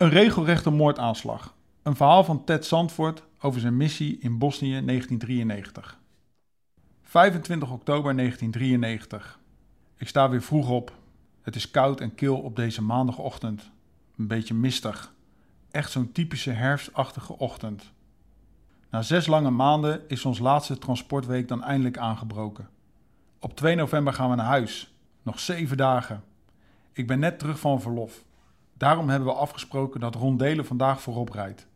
[0.00, 1.54] Een regelrechte moordaanslag.
[1.82, 5.98] Een verhaal van Ted Sandford over zijn missie in Bosnië 1993.
[7.02, 9.38] 25 oktober 1993.
[9.96, 10.92] Ik sta weer vroeg op.
[11.42, 13.70] Het is koud en kil op deze maandagochtend.
[14.16, 15.12] Een beetje mistig.
[15.70, 17.92] Echt zo'n typische herfstachtige ochtend.
[18.90, 22.68] Na zes lange maanden is ons laatste transportweek dan eindelijk aangebroken.
[23.38, 24.94] Op 2 november gaan we naar huis.
[25.22, 26.24] Nog zeven dagen.
[26.92, 28.24] Ik ben net terug van verlof.
[28.80, 31.66] Daarom hebben we afgesproken dat Ron Delen vandaag voorop rijdt.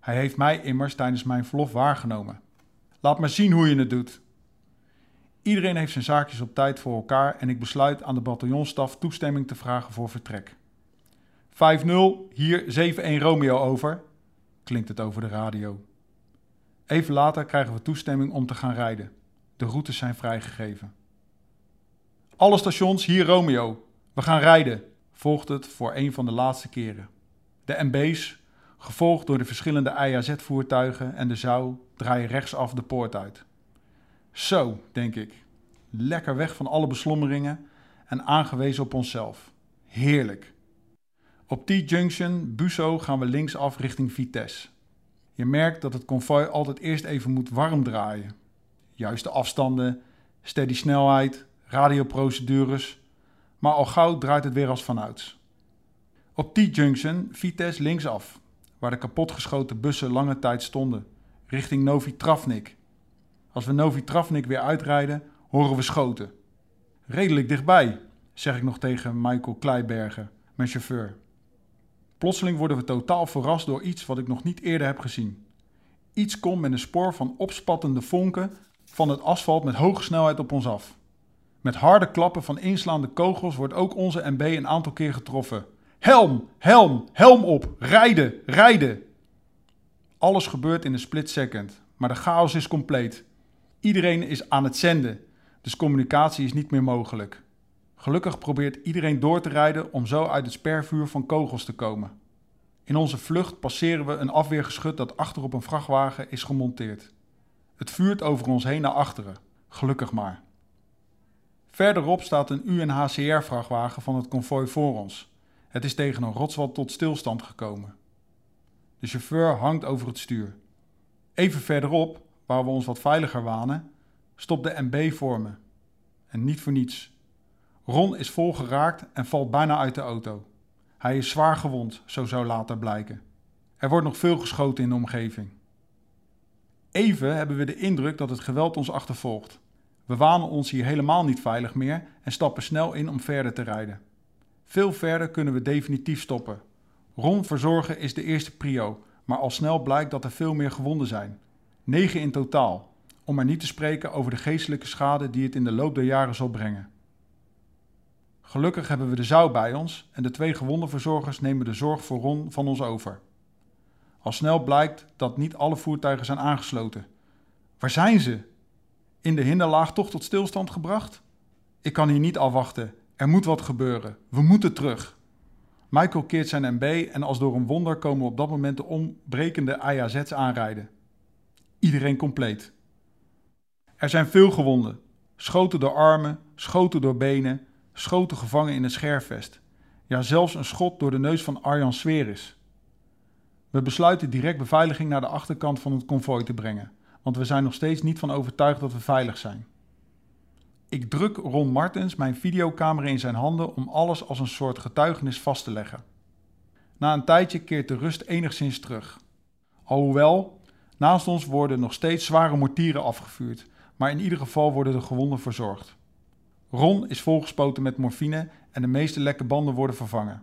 [0.00, 2.40] Hij heeft mij immers tijdens mijn verlof waargenomen.
[3.00, 4.20] Laat maar zien hoe je het doet.
[5.42, 9.46] Iedereen heeft zijn zaakjes op tijd voor elkaar en ik besluit aan de bataljonstaf toestemming
[9.46, 10.56] te vragen voor vertrek.
[11.52, 11.56] 5-0,
[12.32, 14.02] hier 7-1 Romeo over,
[14.64, 15.84] klinkt het over de radio.
[16.86, 19.12] Even later krijgen we toestemming om te gaan rijden.
[19.56, 20.94] De routes zijn vrijgegeven.
[22.36, 23.86] Alle stations, hier Romeo.
[24.12, 24.89] We gaan rijden,
[25.20, 27.08] volgt het voor een van de laatste keren.
[27.64, 28.40] De MB's,
[28.78, 33.44] gevolgd door de verschillende IAZ-voertuigen en de Zou, draaien rechtsaf de poort uit.
[34.32, 35.32] Zo, denk ik.
[35.90, 37.66] Lekker weg van alle beslommeringen
[38.06, 39.52] en aangewezen op onszelf.
[39.86, 40.52] Heerlijk.
[41.46, 44.68] Op T-Junction, Busso, gaan we linksaf richting Vitesse.
[45.32, 48.34] Je merkt dat het konvooi altijd eerst even moet warm draaien.
[48.92, 50.02] Juiste afstanden,
[50.42, 52.99] steady snelheid, radioprocedures,
[53.60, 55.38] maar al gauw draait het weer als vanouds.
[56.34, 58.40] Op T-Junction Vitesse linksaf,
[58.78, 61.06] waar de kapotgeschoten bussen lange tijd stonden,
[61.46, 62.76] richting Novi Travnik.
[63.52, 66.32] Als we Novi Travnik weer uitrijden, horen we schoten.
[67.06, 68.00] Redelijk dichtbij,
[68.32, 71.16] zeg ik nog tegen Michael Kleibergen, mijn chauffeur.
[72.18, 75.46] Plotseling worden we totaal verrast door iets wat ik nog niet eerder heb gezien.
[76.12, 80.52] Iets komt met een spoor van opspattende vonken van het asfalt met hoge snelheid op
[80.52, 80.98] ons af.
[81.60, 85.64] Met harde klappen van inslaande kogels wordt ook onze MB een aantal keer getroffen.
[85.98, 89.02] Helm, helm, helm op, rijden, rijden.
[90.18, 93.24] Alles gebeurt in een split second, maar de chaos is compleet.
[93.80, 95.20] Iedereen is aan het zenden,
[95.60, 97.42] dus communicatie is niet meer mogelijk.
[97.96, 102.10] Gelukkig probeert iedereen door te rijden om zo uit het spervuur van kogels te komen.
[102.84, 107.12] In onze vlucht passeren we een afweergeschut dat achter op een vrachtwagen is gemonteerd.
[107.76, 109.36] Het vuurt over ons heen naar achteren,
[109.68, 110.42] gelukkig maar.
[111.70, 115.32] Verderop staat een UNHCR-vrachtwagen van het konvooi voor ons.
[115.68, 117.94] Het is tegen een rotswand tot stilstand gekomen.
[118.98, 120.56] De chauffeur hangt over het stuur.
[121.34, 123.90] Even verderop, waar we ons wat veiliger wanen,
[124.36, 125.50] stopt de MB voor me.
[126.26, 127.12] En niet voor niets.
[127.84, 130.46] Ron is vol geraakt en valt bijna uit de auto.
[130.98, 133.22] Hij is zwaar gewond, zo zou later blijken.
[133.76, 135.48] Er wordt nog veel geschoten in de omgeving.
[136.90, 139.60] Even hebben we de indruk dat het geweld ons achtervolgt.
[140.10, 143.62] We wanen ons hier helemaal niet veilig meer en stappen snel in om verder te
[143.62, 144.00] rijden.
[144.64, 146.60] Veel verder kunnen we definitief stoppen.
[147.14, 151.06] Ron verzorgen is de eerste prio, maar al snel blijkt dat er veel meer gewonden
[151.06, 151.38] zijn.
[151.84, 152.92] Negen in totaal,
[153.24, 156.04] om maar niet te spreken over de geestelijke schade die het in de loop der
[156.04, 156.90] jaren zal brengen.
[158.40, 162.04] Gelukkig hebben we de zou bij ons en de twee gewonde verzorgers nemen de zorg
[162.04, 163.20] voor Ron van ons over.
[164.18, 167.06] Al snel blijkt dat niet alle voertuigen zijn aangesloten.
[167.78, 168.48] Waar zijn ze?
[169.20, 171.22] In de hinderlaag toch tot stilstand gebracht?
[171.80, 172.94] Ik kan hier niet afwachten.
[173.16, 174.16] Er moet wat gebeuren.
[174.28, 175.18] We moeten terug.
[175.88, 179.80] Michael keert zijn MB en als door een wonder komen op dat moment de ontbrekende
[179.82, 180.88] IAZ's aanrijden.
[181.78, 182.72] Iedereen compleet.
[183.96, 185.00] Er zijn veel gewonden.
[185.36, 189.60] Schoten door armen, schoten door benen, schoten gevangen in het scherfvest.
[190.06, 192.56] Ja, zelfs een schot door de neus van Arjan Sveris.
[193.70, 196.92] We besluiten direct beveiliging naar de achterkant van het konvooi te brengen,
[197.22, 199.66] want we zijn nog steeds niet van overtuigd dat we veilig zijn.
[200.88, 205.40] Ik druk Ron Martens mijn videocamera in zijn handen om alles als een soort getuigenis
[205.40, 206.04] vast te leggen.
[206.96, 209.18] Na een tijdje keert de rust enigszins terug.
[209.82, 210.60] Alhoewel,
[210.96, 213.66] naast ons worden nog steeds zware mortieren afgevuurd,
[213.96, 215.96] maar in ieder geval worden de gewonden verzorgd.
[216.70, 220.42] Ron is volgespoten met morfine en de meeste lekke banden worden vervangen.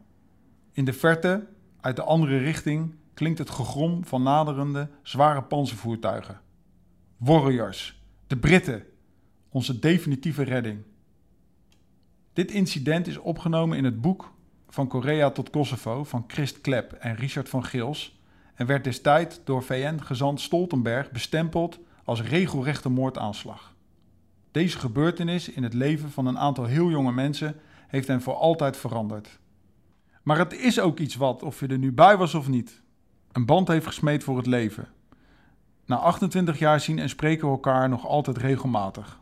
[0.72, 1.48] In de verte,
[1.82, 6.42] uit de andere richting, klinkt het gegrom van naderende, zware panzervoertuigen.
[7.18, 8.84] Warriors, de Britten,
[9.50, 10.84] onze definitieve redding.
[12.34, 14.34] Dit incident is opgenomen in het boek
[14.70, 18.22] Van Korea tot Kosovo van Christ Klep en Richard van Gils
[18.56, 23.76] en werd destijds door VN-gezant Stoltenberg bestempeld als regelrechte moordaanslag.
[24.52, 27.56] Deze gebeurtenis in het leven van een aantal heel jonge mensen
[27.88, 29.40] heeft hen voor altijd veranderd.
[30.24, 32.82] Maar het is ook iets wat, of je er nu bij was of niet,
[33.32, 34.96] een band heeft gesmeed voor het leven.
[35.88, 39.20] Na 28 jaar zien en spreken we elkaar nog altijd regelmatig.